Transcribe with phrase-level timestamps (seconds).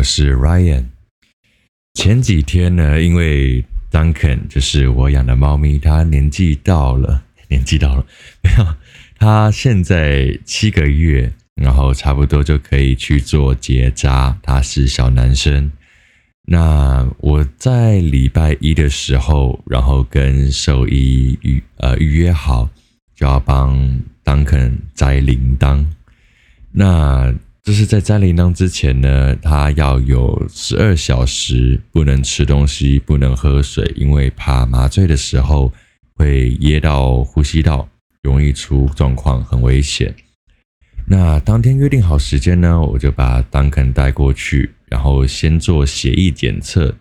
[0.00, 0.84] 我是 Ryan。
[1.92, 8.06] 前几天呢，因为 Duncan 就是我养的猫咪，它年纪到了， 年纪到了，
[8.42, 8.66] 没有，
[9.18, 14.38] 它现在七个月，然后差不多就可以去做结扎。
[14.42, 15.70] 它是小男生。
[16.46, 22.70] 那我在礼拜一的时候，然后跟兽医预呃预约好，
[23.14, 25.84] 就要帮 Duncan 摘铃铛。
[26.72, 35.70] 那就是在摘铃铛之前呢，他要有十二小时不能吃东西，不能喝水，因为怕麻醉的时候
[36.16, 37.86] 会噎到呼吸道，
[38.22, 40.14] 容易出状况，很危险。
[41.06, 46.94] 那当天约定好时间呢，我就把 Duncan 带过去，然后先做血液检测。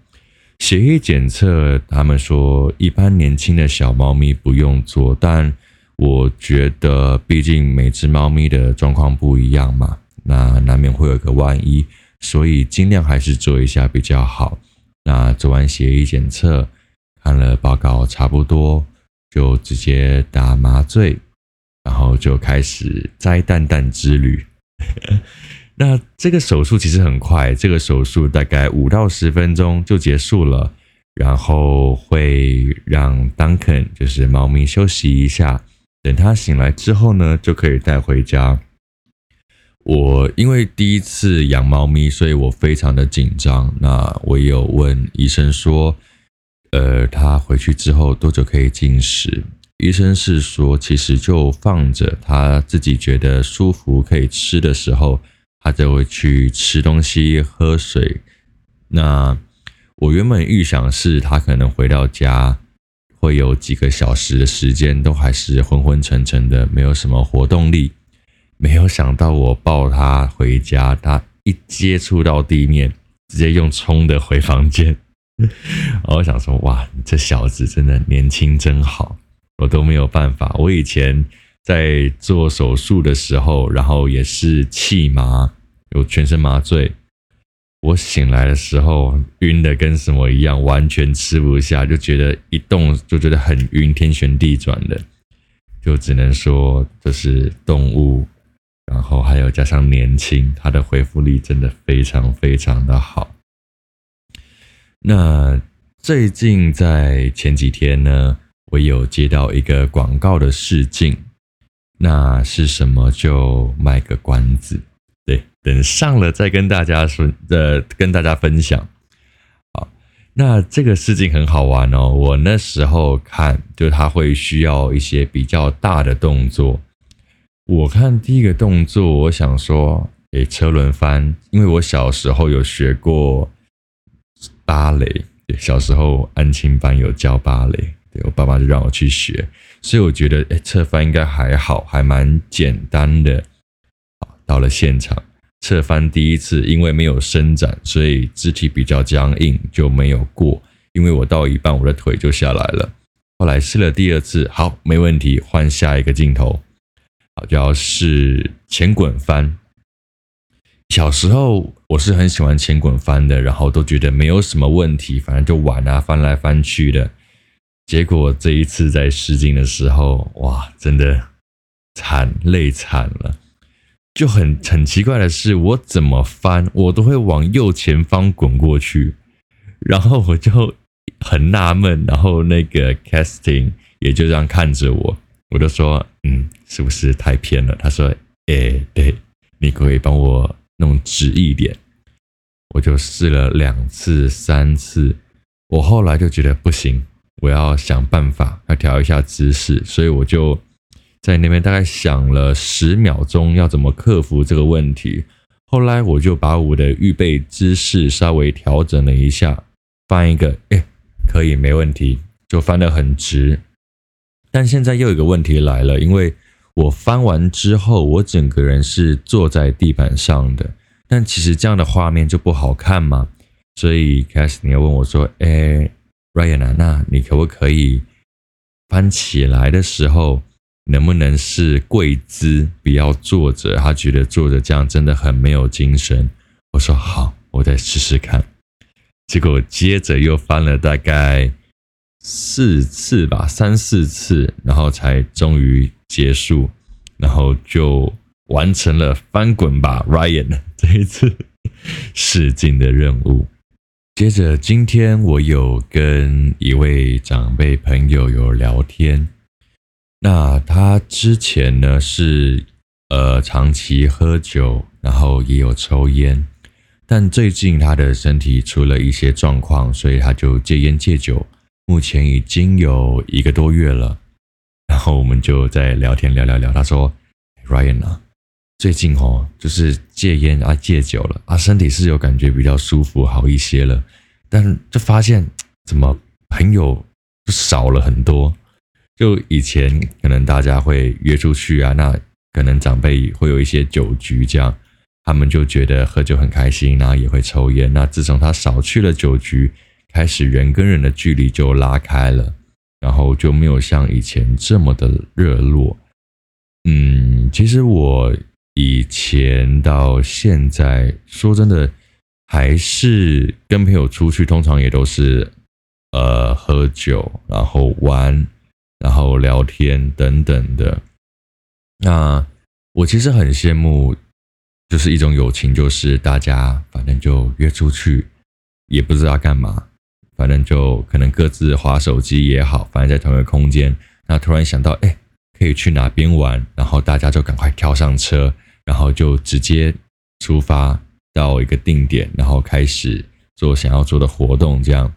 [0.60, 5.54] 血液检测，他们说一般年轻的小猫咪不用做，但
[5.96, 9.98] 我觉得毕竟每只猫咪的状况不一样嘛。
[10.24, 11.86] 那难免会有个万一，
[12.20, 14.58] 所以尽量还是做一下比较好。
[15.04, 16.68] 那做完血液检测，
[17.24, 18.86] 看了报告差不多，
[19.32, 21.18] 就直接打麻醉，
[21.84, 24.46] 然后就开始摘蛋蛋之旅。
[25.76, 30.72] 那这个手术其实很快，这个手术大概五到十分钟就结束了，
[31.16, 35.64] 然后会让 Duncan 就是猫咪休息一下，
[36.04, 38.60] 等它醒来之后呢，就可以带回家。
[39.86, 43.74] 我因为第一次养猫咪，所以我非常的紧张。
[43.80, 45.96] 那我也有问医生说，
[46.72, 49.44] 呃，他回去之后多久可以进食？
[49.78, 55.22] 医生是说，其实就放着，他自己觉得舒服可以吃的时候，
[55.62, 58.20] 他就会去吃东西、喝水。
[58.90, 59.38] 那
[59.96, 62.60] 我原本预想是他可能回到家
[63.16, 67.94] 会有几个小时的时间，都还是昏昏沉沉的，没有什么活动力。
[68.62, 72.94] 没有想到我抱他回家，他一接触到地面，
[73.30, 74.98] 直接用冲的回房间。
[76.04, 79.16] 我想说，哇，这小子真的年轻真好，
[79.60, 80.54] 我都没有办法。
[80.60, 81.24] 我以前
[81.64, 85.54] 在做手术的时候，然后也是气麻，
[85.96, 86.92] 有全身麻醉。
[87.80, 95.00] 我醒来的时候晕的跟什么一样，完全吃不下，就觉得一动就觉得很晕，天旋地转的，
[95.82, 98.28] 就只能说这是动物。
[98.90, 103.36] 然后还有加上年轻，他的恢复力真的非常非常的好。
[105.02, 105.62] 那
[106.00, 108.36] 最近在前几天呢，
[108.72, 111.16] 我有接到一个广告的试镜，
[112.00, 114.82] 那是什么就卖个关子，
[115.24, 118.88] 对，等上了再跟大家说，呃，跟大家分享。
[119.74, 119.88] 好，
[120.34, 126.82] 那这个试镜很好玩哦，我那时候看，就它会需要一些比较大的动作。
[127.70, 133.48] 我看第一个动作，我想说，诶，车轮翻，因为我小时候有学过
[134.66, 135.06] 芭蕾，
[135.46, 139.48] 对，小时候安亲班有教芭蕾，对，我爸妈就让我去学，
[139.84, 143.44] 所以我觉得，诶，侧翻应该还好，还蛮简单的。
[144.22, 145.22] 好，到了现场，
[145.62, 150.60] 侧翻第一次，因为没有伸展，所以肢体比较僵硬，就没有过。
[150.94, 152.92] 因为我到一半，我的腿就下来了。
[153.38, 156.60] 后来试了第二次，好，没问题，换下一个镜头。
[157.48, 159.58] 主要是前滚翻。
[160.90, 167.12] 小时候我是很喜欢前滚翻的，然后都觉得没有什么问题，反正就玩啊，翻来翻去的。
[167.86, 171.30] 结果这一次在试镜的时候，哇，真的
[171.96, 173.36] 惨，累惨了。
[174.16, 179.16] 就很很奇怪的是，我怎么翻，我都会往右前方滚过去，
[179.80, 180.76] 然后我就
[181.20, 185.18] 很纳闷，然后那个 casting 也就这样看着我。
[185.52, 187.76] 我就说，嗯，是不是太偏了？
[187.80, 188.14] 他说，
[188.48, 189.16] 哎，对，
[189.60, 191.76] 你可以帮我弄直一点。
[192.76, 195.16] 我就试了两次、三次，
[195.70, 197.04] 我后来就觉得不行，
[197.42, 200.60] 我要想办法要调一下姿势，所以我就
[201.22, 205.24] 在那边大概想了十秒钟，要怎么克服这个问题。
[205.66, 209.64] 后来我就把我的预备姿势稍微调整了一下，
[210.08, 210.84] 翻一个，哎，
[211.28, 213.60] 可以，没问题，就翻得很直。
[214.52, 216.34] 但现在又有一个问题来了，因为
[216.74, 220.74] 我翻完之后，我整个人是坐在地板上的，
[221.08, 223.28] 但其实这样的画面就不好看嘛。
[223.76, 225.90] 所以开始你要问我说：“哎
[226.34, 228.02] ，Ryan，那你可不可以
[228.88, 230.42] 翻起来的时候，
[230.86, 236.30] 能不能是跪姿，不要坐着？”他觉得坐着这样真的很没有精神。
[236.74, 238.44] 我说：“好，我再试试看。”
[239.28, 241.52] 结果接着又翻了大概。
[242.22, 246.70] 四次吧，三四次，然后才终于结束，
[247.18, 248.14] 然后就
[248.48, 251.36] 完成了翻滚吧，Ryan 这一次
[252.14, 253.48] 试镜的任务。
[254.16, 259.30] 接着，今天我有跟一位长辈朋友有聊天。
[260.20, 262.66] 那他之前呢是
[263.08, 266.46] 呃长期喝酒，然后也有抽烟，
[267.06, 271.48] 但最近他的身体出了一些状况，所以他就戒烟戒酒，
[271.90, 274.16] 目前已经有一个多月了。
[274.86, 277.12] 然后我们就在聊天聊聊聊，他说
[277.68, 278.22] ：“Ryan 啊，
[278.78, 284.04] 最近哦就是戒烟啊戒酒了啊，身体是有感觉比较舒服好一些了，
[284.50, 285.44] 但就发现
[285.86, 286.16] 怎么
[286.50, 287.04] 朋友
[287.46, 288.56] 就少了很多。”
[289.18, 292.16] 就以前可能大家会约出去啊，那
[292.54, 294.78] 可能长辈会有一些酒局这样，
[295.24, 297.92] 他们就觉得喝酒很开心，然后也会抽烟。
[297.92, 299.72] 那自从他少去了酒局，
[300.12, 302.54] 开始人跟人的距离就拉开了，
[303.00, 305.98] 然后就没有像以前这么的热络。
[306.84, 308.36] 嗯，其实我
[308.74, 311.92] 以前到现在，说真的，
[312.48, 315.52] 还是跟朋友出去，通常也都是
[316.12, 318.48] 呃喝酒，然后玩。
[319.02, 321.02] 然后聊天等等的，
[322.00, 322.46] 那
[322.92, 324.14] 我其实很羡慕，
[324.90, 328.28] 就是一种友情，就是大家反正就约出去，
[328.88, 329.88] 也不知道干嘛，
[330.40, 333.94] 反正就可能各自划手机也好，反正在同一个空间，
[334.26, 335.18] 那突然想到，哎，
[335.58, 338.54] 可以去哪边玩，然后大家就赶快跳上车，
[338.86, 339.94] 然后就直接
[340.40, 340.98] 出发
[341.34, 343.26] 到一个定点，然后开始
[343.58, 345.14] 做想要做的活动，这样，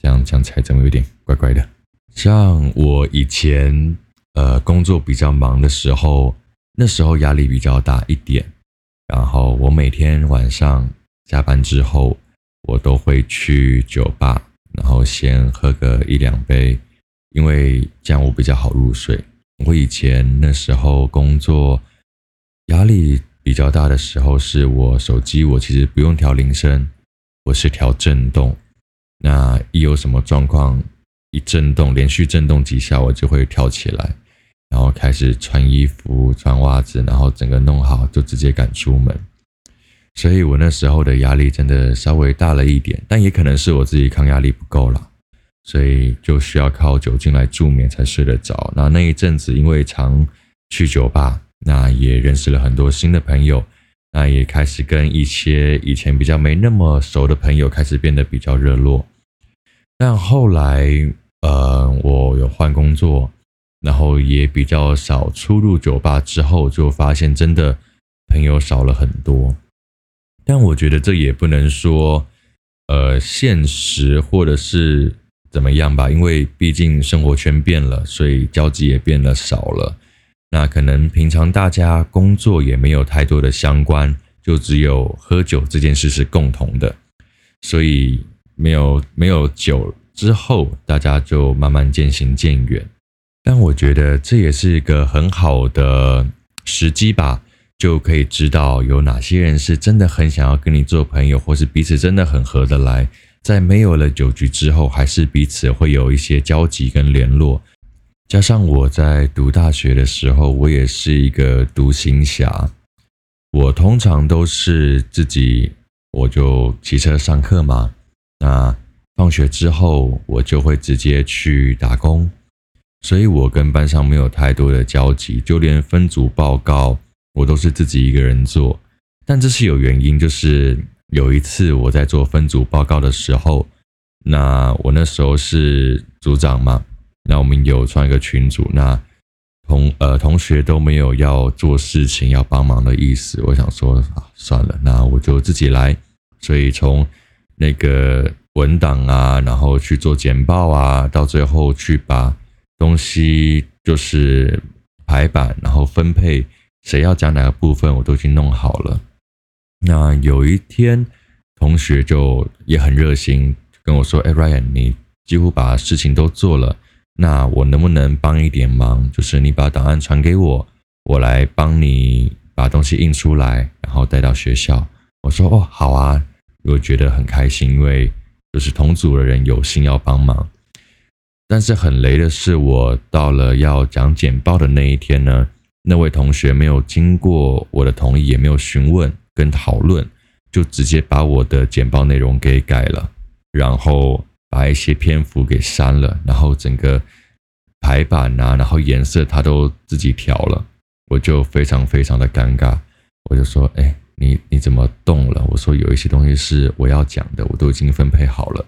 [0.00, 1.68] 这样讲起来怎么有点怪怪的？
[2.14, 3.94] 像我以前
[4.32, 6.34] 呃工作比较忙的时候，
[6.78, 8.42] 那时候压力比较大一点，
[9.06, 10.88] 然后我每天晚上
[11.26, 12.16] 下班之后，
[12.66, 14.42] 我都会去酒吧，
[14.72, 16.78] 然后先喝个一两杯，
[17.30, 19.18] 因为这样我比较好入睡。
[19.64, 21.80] 我以前那时候工作
[22.66, 26.88] 压力比较大的时候，是我手机我其实不用调铃声，
[27.44, 28.56] 我是调震动，
[29.18, 30.82] 那一有什么状况。
[31.32, 34.16] 一震动，连续震动几下，我就会跳起来，
[34.70, 39.14] 然后开始穿衣服、穿袜子，然后整个弄好，就直接赶出门。
[40.16, 45.10] 所以我那时候的压力真的稍微大了一点，但也可能是我自己抗压力不够了，
[45.62, 48.72] 所以就需要靠酒精来助眠才睡得着。
[48.74, 50.26] 那那一阵子，因为常
[50.70, 53.62] 去酒吧，那也认识了很多新的朋友，
[54.12, 59.06] 那也开始跟一些以前比较没那么熟的朋友开始变得比较热络。
[59.98, 60.88] 但后来，
[61.42, 63.30] 呃，我有换工作，
[63.82, 67.76] 然后也比较少出入酒吧，之后就发现真的
[68.28, 69.54] 朋友少了很多。
[70.46, 72.26] 但我觉得这也不能说，
[72.86, 75.12] 呃，现实或者是
[75.50, 79.94] 怎么样吧，因为毕竟生活圈变了，所以交集也变得少了。
[80.50, 86.96] 那可能平常大家工作也没有太多的相关，就只有喝酒这件事是共同的，
[87.60, 88.24] 所以。
[88.58, 92.82] 没有没有酒之后，大家就慢慢渐行渐远。
[93.42, 96.26] 但我觉得这也是一个很好的
[96.64, 97.42] 时机吧，
[97.78, 103.08] 就可以知道有哪些人是真的很想要跟你做朋友，或是彼此真的很合得来。
[103.42, 107.62] 在没有了酒局之后，还是彼此会有一些交集跟联络。
[108.28, 112.68] 加上我在读大学的时候，我也是一个独行侠，
[113.52, 115.70] 我通常都是自己，
[116.10, 117.94] 我就骑车上课嘛。
[118.40, 118.74] 那
[119.14, 122.28] 放学之后，我就会直接去打工，
[123.02, 126.98] 所以我跟班上没有太多的交集，就连分组报告
[127.36, 128.80] 我都是自己一个人做。
[129.24, 130.76] 但这是有原因，就是
[131.12, 133.64] 有一次我在做分组报告的时候，
[134.24, 136.82] 那我那时候是组长嘛，
[137.28, 138.98] 那我们有创一个群组，那
[139.68, 145.96] 同呃同学都没有要做事情要帮忙的意思，我想说啊算了，那我就自己来，
[146.40, 147.06] 所以从。
[147.58, 152.36] 那个文档啊，然后去做简报啊，到最后去把
[152.76, 154.62] 东西就是
[155.06, 156.44] 排版，然后分配
[156.86, 159.00] 谁要讲哪个部分，我都已经弄好了。
[159.80, 161.04] 那有一天，
[161.56, 166.76] 同学就也很热心跟我说：“哎，Ryan，你几乎把事情都做了，
[167.14, 169.10] 那我能不能帮一点忙？
[169.10, 170.68] 就是你把档案传给我，
[171.02, 174.86] 我来帮你把东西印出来，然后带到学校。”
[175.22, 176.24] 我说：“哦，好啊。”
[176.62, 178.12] 我觉得很开心，因为
[178.52, 180.48] 就是同组的人有心要帮忙。
[181.48, 185.48] 但是很雷的是，我到了要讲简报的那一天呢，
[185.88, 190.04] 那位同学没有经过我的同意，也没有询问跟讨论，
[190.50, 193.08] 就直接把我的简报内容给改了，
[193.52, 197.00] 然后把一些篇幅给删了，然后整个
[197.80, 200.66] 排版啊，然后颜色他都自己调了，
[201.06, 202.76] 我就非常非常的尴尬，
[203.30, 203.94] 我就说，哎。
[204.18, 205.44] 你你怎么动了？
[205.50, 208.64] 我说有一些东西是我要讲的，我都已经分配好了。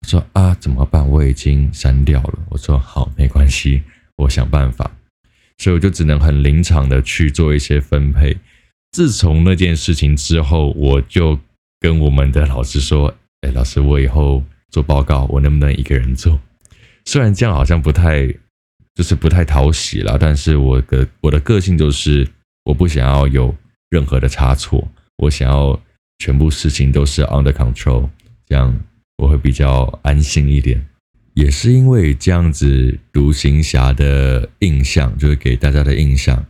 [0.00, 1.04] 他说啊，怎么办？
[1.08, 2.38] 我已经删掉了。
[2.50, 3.82] 我说好，没关系，
[4.14, 4.88] 我想办法。
[5.58, 8.36] 所以我就只能很临场的去做一些分配。
[8.92, 11.38] 自从那件事情之后，我就
[11.80, 16.38] 跟我们的老师说：“哎，老师，我以后做报告，我能不能一个人做？
[17.06, 18.26] 虽然这样好像不太，
[18.94, 22.28] 就是不太讨喜了，但是我的我的个性就是，
[22.64, 23.54] 我不想要有
[23.88, 25.80] 任何的差错，我想要
[26.18, 28.08] 全部事情都是 under control，
[28.46, 28.78] 这样
[29.16, 30.86] 我会比较安心一点。”
[31.34, 36.44] 也是因为这样子，独行侠的印象就是给大家的印象。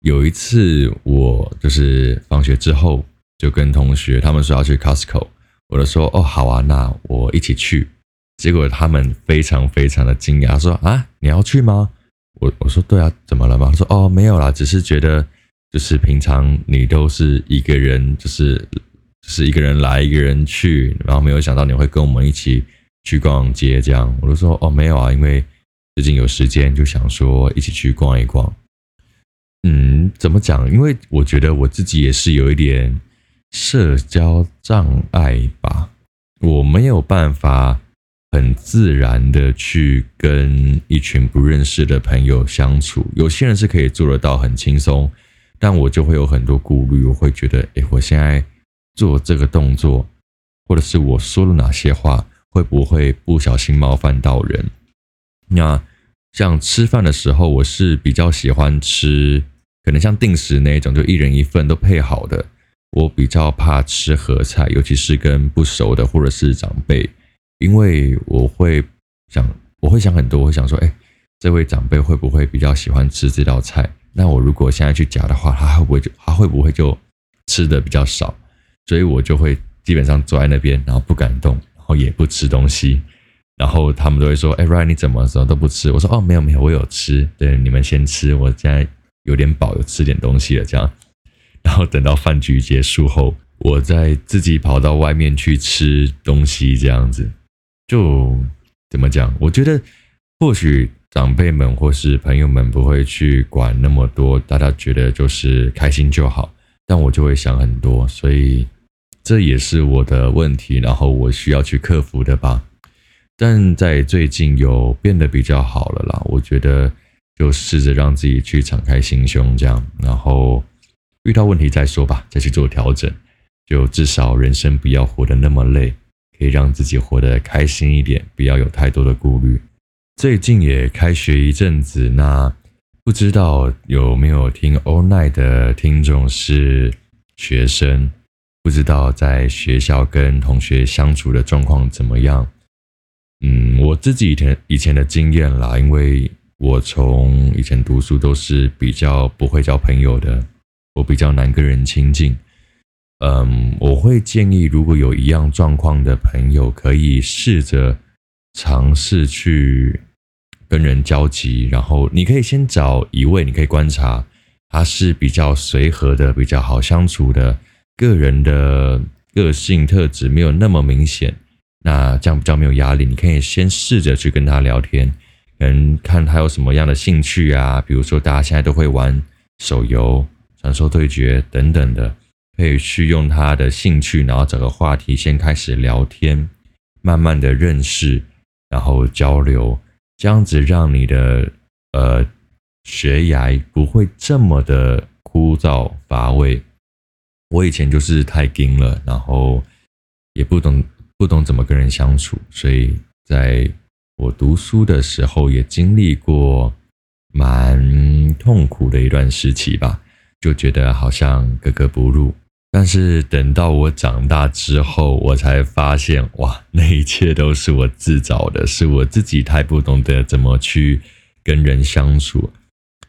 [0.00, 3.04] 有一次，我就是放学之后
[3.38, 5.28] 就跟同学他们说要去 Costco，
[5.68, 7.88] 我就说哦好啊，那我一起去。
[8.38, 11.90] 结果他们非常非常的惊讶，说啊你要去吗？
[12.40, 13.68] 我我说对啊，怎么了吗？
[13.70, 15.24] 他说哦没有啦，只是觉得
[15.70, 18.56] 就是平常你都是一个人，就是
[19.20, 22.64] 就是一个人来一个人去，然后没有想到你会跟我们一起。
[23.04, 25.44] 去逛街，这样我就说哦，没有啊，因为
[25.96, 28.54] 最近有时间，就想说一起去逛一逛。
[29.64, 30.70] 嗯，怎么讲？
[30.70, 33.00] 因为我觉得我自己也是有一点
[33.50, 35.90] 社交障碍吧，
[36.40, 37.80] 我没有办法
[38.30, 43.06] 很自然的去跟一群不认识的朋友相处。
[43.14, 45.10] 有些人是可以做得到很轻松，
[45.58, 48.44] 但我就会有很多顾虑，我会觉得，诶，我现在
[48.94, 50.08] 做这个动作，
[50.66, 52.26] 或者是我说了哪些话。
[52.52, 54.70] 会不会不小心冒犯到人？
[55.48, 55.82] 那
[56.32, 59.42] 像吃饭的时候，我是比较喜欢吃，
[59.82, 62.44] 可能像定食那一种，就一人一份都配好的。
[62.90, 67.08] 我比较怕吃合菜，尤其是跟不熟的或者是长辈，
[67.58, 68.84] 因为我会
[69.32, 69.48] 想，
[69.80, 70.94] 我会想很多，我会想说，哎，
[71.38, 73.90] 这位长辈会不会比较喜欢吃这道菜？
[74.12, 76.96] 那我如果现在去夹的话，他会不会就他会不会就
[77.46, 78.34] 吃的比较少？
[78.84, 81.58] 所以我就会基本上坐在那边，然后不敢动。
[81.94, 83.00] 也不吃东西，
[83.56, 87.28] 然后他们都会说：“哎，Ryan，你怎么什么都不吃？”我说：“哦，没有没有，我有吃。
[87.38, 88.86] 对，你们先吃，我现在
[89.24, 90.90] 有点饱，有吃点东西了。”这样，
[91.62, 97.30] 然后等到饭局结束后，我再自己跑到外面去吃东西，这样子
[97.86, 98.38] 就
[98.90, 99.34] 怎么讲？
[99.38, 99.80] 我觉得
[100.40, 106.52] 或许长辈们或是朋友们不会去管那么多，大家觉得就是开心就好，
[106.86, 108.66] 但我就会想很多，所以。
[109.24, 112.64] 这也是我的问题，然后我需要去克服的吧。
[113.36, 116.92] 但在最近有变得比较好了啦，我觉得
[117.36, 120.62] 就试着让自己去敞开心胸，这样，然后
[121.24, 123.10] 遇到问题再说吧，再去做调整。
[123.64, 125.94] 就至少人生不要活得那么累，
[126.36, 129.58] 可以让自己活得开心一点，不要有太多的顾虑。
[130.16, 132.54] 最近也开学一阵子，那
[133.02, 136.92] 不知道有没有听 All Night 的听众是
[137.36, 138.10] 学生？
[138.62, 142.46] 不知道在学校跟同学相处的状况怎么样？
[143.44, 150.46] 嗯，我自己以前以前的经验啦，因为我从以前读书都是比较不会交朋友的，
[150.94, 152.36] 我比较难跟人亲近。
[153.18, 157.98] 嗯，我会建议，如果有一样状况的朋友，可以试着
[158.54, 160.00] 尝试去
[160.68, 164.24] 跟人交集，然后你可以先找一位，你可以观察
[164.68, 167.58] 他是比较随和的，比较好相处的。
[167.96, 169.00] 个人的
[169.34, 171.34] 个性特质没有那么明显，
[171.84, 173.04] 那这样比较没有压力。
[173.04, 175.12] 你可以先试着去跟他聊天，
[175.58, 179.22] 跟看他有什么样的兴趣啊，比如说大家现在都会玩
[179.58, 180.26] 手游、
[180.60, 182.14] 传说对决等等的，
[182.56, 186.48] 可以去用他的兴趣，然后找个话题先开始聊天，
[187.00, 188.22] 慢慢的认识，
[188.68, 189.78] 然后交流，
[190.16, 191.50] 这样子让你的
[191.92, 192.26] 呃
[192.84, 196.60] 学涯不会这么的枯燥乏味。
[197.52, 199.62] 我以前就是太硬了，然后
[200.32, 200.82] 也不懂
[201.18, 203.70] 不懂怎么跟人相处，所以在
[204.16, 206.72] 我读书的时候也经历过
[207.34, 210.00] 蛮痛苦的一段时期吧，
[210.40, 212.34] 就觉得好像格格不入。
[212.70, 221.02] 但是等到我长大之后，我才发现，哇，那一切都是我自找的，是我自己太不懂得怎么去
[221.44, 222.50] 跟人相处。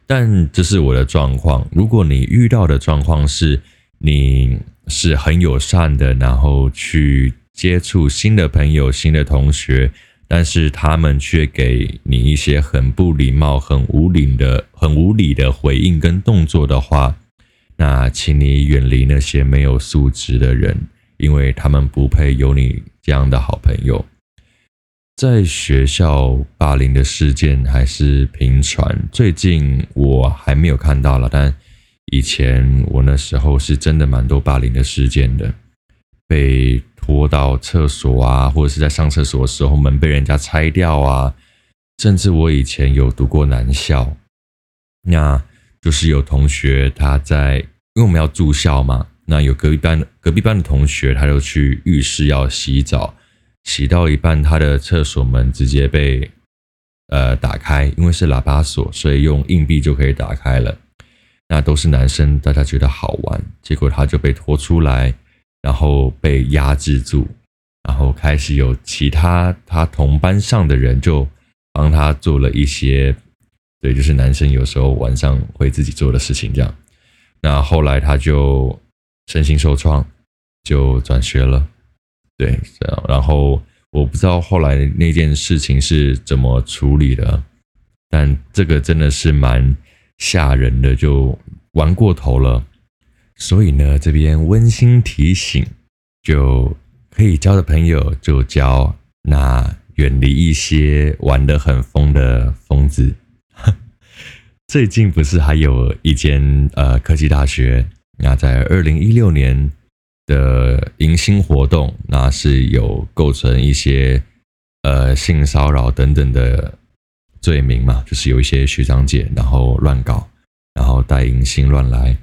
[0.06, 3.62] 但这是我的状况，如果你遇到的状况是，
[4.06, 9.90] 你是很友善的，然后去接触新的朋友、新的同学，
[10.28, 17.16] 但是他们却给你一些很不礼貌、很无理的、很无理的回应跟动作的话，
[17.78, 20.78] 那请你远离那些没有素质的人，
[21.16, 24.06] 因为他们不配有你这样的好朋友。
[25.16, 31.56] 在学校霸凌的事件还是频传，最近我还没有看到了，但。
[32.14, 35.52] 以前我那时候是真的蛮多霸凌的事件的，
[36.28, 41.34] 被拖到厕所啊，或者是在上厕所的时候门被人家拆掉啊，
[41.98, 44.16] 甚至我以前有读过男校，
[45.10, 45.44] 那
[45.82, 47.58] 就是有同学他在，
[47.96, 53.16] 因为我们要住校嘛，那有隔壁班隔壁班的同学，他就去浴室要洗澡，
[53.64, 56.30] 洗到一半，他的厕所门直接被
[57.08, 60.78] 呃打开，因为是喇叭锁，所以用硬币就可以打开了。
[61.50, 65.14] 那都是男生，大家觉得好玩，结果他就被拖出来，
[65.62, 67.28] 然后被压制住，
[67.88, 71.28] 然后开始有其他他同班上的人就
[71.72, 73.16] 帮他做了一些，
[73.82, 76.76] 对，就是男生有时候晚上会自己做的事情，这样。
[77.42, 78.80] 那后来他就
[79.28, 80.04] 身心受创，
[80.64, 81.68] 就转学了，
[82.38, 83.04] 对，这样。
[83.08, 87.44] 然后我不知道后来那件事情是怎么处理的，
[88.10, 89.76] 但这个真的是蛮。
[90.24, 91.38] 吓人的就
[91.74, 92.66] 玩过头了，
[93.36, 95.66] 所以呢，这边温馨提醒，
[96.22, 96.74] 就
[97.10, 103.14] 可以交的朋友就交，那远离一些玩得很疯的疯子。
[104.68, 107.86] 最近不是还有一间呃科技大学，
[108.18, 109.70] 那在二零一六年
[110.26, 114.24] 的迎新活动，那是有构成一些
[114.84, 116.80] 呃性骚扰等等的。
[117.44, 120.26] 罪名嘛，就是有一些学长姐，然后乱搞，
[120.74, 122.18] 然后带迎新乱来。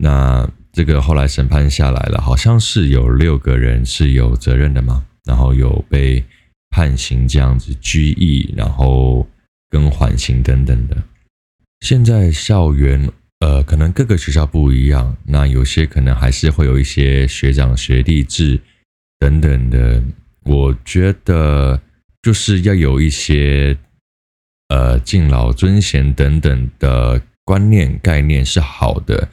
[0.00, 6.24] 那这个后来审判下来了，好像是有六个人是有责任的嘛，然后有被
[6.70, 9.24] 判刑这样子，拘役，然后
[9.70, 10.96] 跟缓刑等等的。
[11.80, 13.08] 现在校园
[13.38, 18.60] 呃，可能各个学校不一样，那有些可能还是会有一些学长学弟制
[19.20, 20.02] 等等的。
[20.44, 21.80] 我觉得
[22.22, 23.78] 就是要有一些。
[24.72, 29.28] 呃，敬老尊贤等等的观念概念是好的，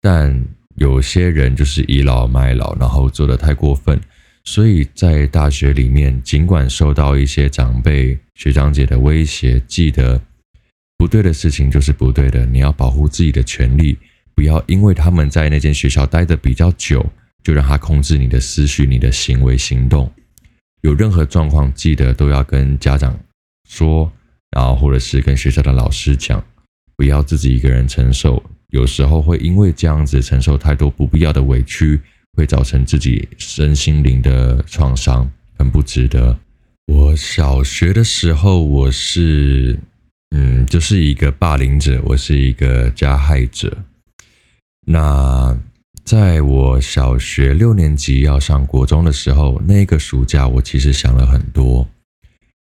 [0.00, 4.00] 但有些人就是倚老卖老，然后做得太过分，
[4.42, 10.20] 所以在大学里面，尽管受到一些长辈学长姐的威胁，记得
[10.98, 13.96] 不对的事情就是不对的，你要保护自己的权利，
[14.34, 17.08] 不要因为他们在那间学校待得比较久，
[17.44, 20.12] 就让他控制你的思绪、你的行为行动。
[20.80, 23.16] 有任何状况，记得都要跟家长
[23.68, 24.10] 说。
[24.52, 26.42] 然后，或者是跟学校的老师讲，
[26.96, 28.42] 不要自己一个人承受。
[28.68, 32.00] 有时候会因为这样子承受太多不必要的委屈，
[32.34, 36.38] 会造成自己身心灵的创伤，很不值得。
[36.86, 39.78] 我小学的时候，我是，
[40.30, 43.76] 嗯，就是一个霸凌者，我是一个加害者。
[44.86, 45.56] 那
[46.04, 51.86] 在我小学六年级要上国中的时候，那个暑假，我其实想了很多。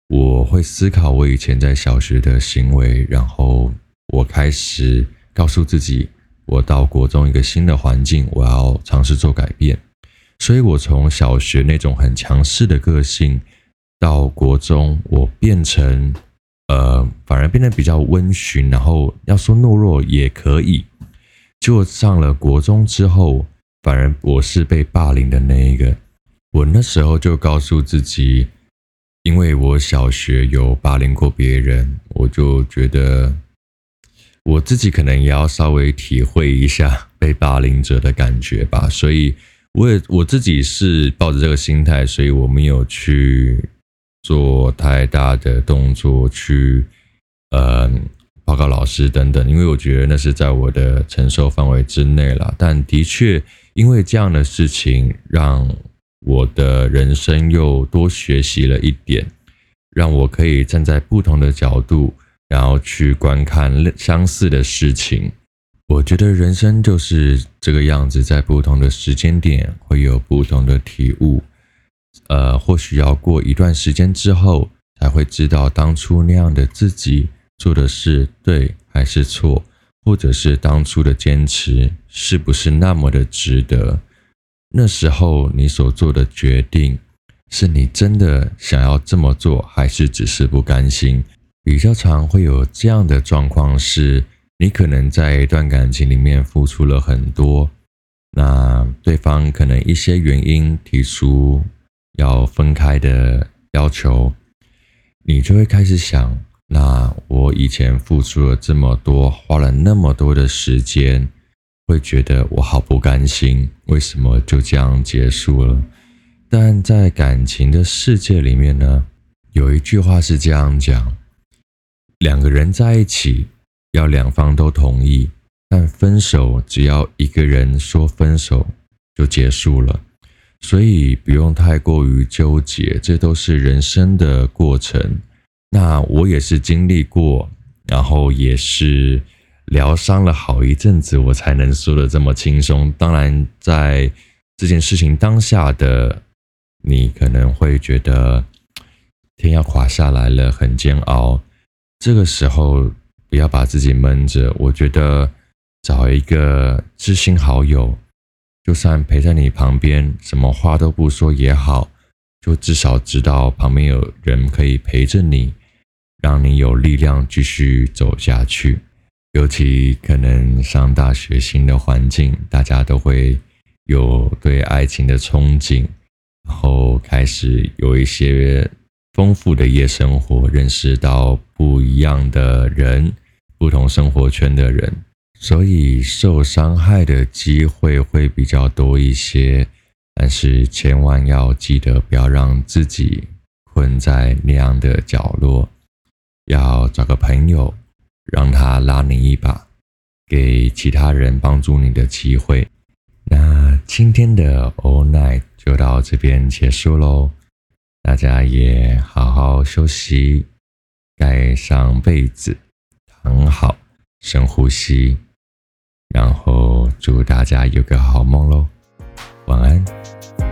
[0.09, 3.73] 我会思考我以前在小学的行为，然后
[4.12, 6.09] 我开始告诉自己，
[6.45, 9.77] 我到国中一个新的环境，我要尝试做改变。
[10.38, 13.40] 所以，我从小学那种很强势的个性，
[13.99, 16.14] 到国中，我变成
[16.69, 20.85] 呃，反而变得比较温驯，然后要说懦弱也可以。
[21.59, 23.45] 就上了国中之后，
[23.83, 25.97] 反而我是被霸凌的那一个。
[26.53, 28.47] 我那时候就告诉自己。
[29.26, 33.34] 因为我小学有霸凌过别人，我就觉得
[34.44, 38.88] 我自己可能也要稍微体会一下 被霸凌者的感觉吧。
[38.88, 39.34] 所以，
[39.72, 43.68] 我也我自己是抱着这个心态，所以我没有去
[44.22, 46.84] 做太大的动作去
[47.50, 47.90] 呃
[48.44, 52.54] 报告老师等等，因为我觉得那是在我的承受范围之内了。
[52.56, 53.42] 但的确，
[53.74, 55.68] 因为这样的事情让。
[56.26, 59.24] 我的人生又多学习了一点，
[59.94, 62.12] 让我可以站在不同的角度，
[62.48, 65.30] 然后去观看相似的事情。
[65.86, 71.40] 我觉得人生就是这个样子，在不同的时间点会有不同的体悟。
[72.26, 74.68] 呃，或许要过一段时间之后，
[75.00, 79.64] 才会知道当初那样的自己做的是对还是错，
[80.04, 84.00] 或者是当初的坚持是不是那么的值得。
[84.70, 86.98] 那时候你所做的决定，
[87.50, 91.22] 是你真的想要这么做，还是只是不甘心？
[91.62, 94.24] 比较常会有这样的状况，是
[94.59, 97.70] 你可能在一段感情里面付出了很多，
[98.33, 101.62] 那对方可能一些原因提出
[102.18, 104.33] 要分开的要求，
[105.24, 111.29] 你就会开始想：那我以前付出了这么多，花了那么多的时间。
[111.87, 115.81] 会觉得我好不甘心，为什么就这样结束了？
[116.49, 119.07] 但在感情的世界里面呢，
[119.53, 121.16] 有一句话是这样讲：
[122.18, 123.46] 两个人在一起，
[123.92, 125.31] 要两方都同意，
[125.68, 128.66] 但分手只要一个人说分手
[129.14, 130.01] 就结束了，
[130.61, 135.18] 所以不用太过于纠结，这都是人生的过程。
[135.70, 137.49] 那我也是经历过，
[137.87, 139.22] 然后也是
[139.66, 142.92] 疗伤了好一阵子，我才能说得这么轻松。
[142.92, 144.11] 当然，在
[144.57, 146.22] 这件事情当下的
[146.83, 148.44] 你可能会觉得
[149.37, 151.40] 天要垮下来了，很煎熬。
[151.98, 152.90] 这个时候
[153.29, 155.31] 不要把自己闷着，我觉得
[155.83, 157.98] 找一个知心好友，
[158.62, 161.90] 就算陪在你旁边，什么话都不说也好，
[162.40, 165.52] 就至少知道旁边有人可以陪着你，
[166.22, 168.79] 让你有力量继续走下去。
[169.37, 173.38] 尤其可能上大学新的环境，大家都会
[173.85, 175.87] 有对爱情的憧憬，
[176.49, 178.68] 然后开始有一些。
[179.12, 183.11] 丰富的夜生活，认识到不一样的人，
[183.57, 184.92] 不同生活圈的人，
[185.40, 189.66] 所以受伤害的机会会比较多一些。
[190.14, 193.25] 但是千万要记得，不要让自己
[193.72, 195.66] 困在那样的角落，
[196.44, 197.72] 要找个朋友，
[198.32, 199.66] 让他拉你一把，
[200.26, 202.66] 给其他人帮助你的机会。
[203.24, 207.30] 那今天的 All Night 就到这边结束喽。
[208.02, 210.46] 大家也好好休息，
[211.16, 212.56] 盖上被子，
[213.06, 213.76] 躺好，
[214.20, 215.16] 深呼吸，
[216.14, 218.66] 然后祝大家有个好梦喽，
[219.46, 220.45] 晚安。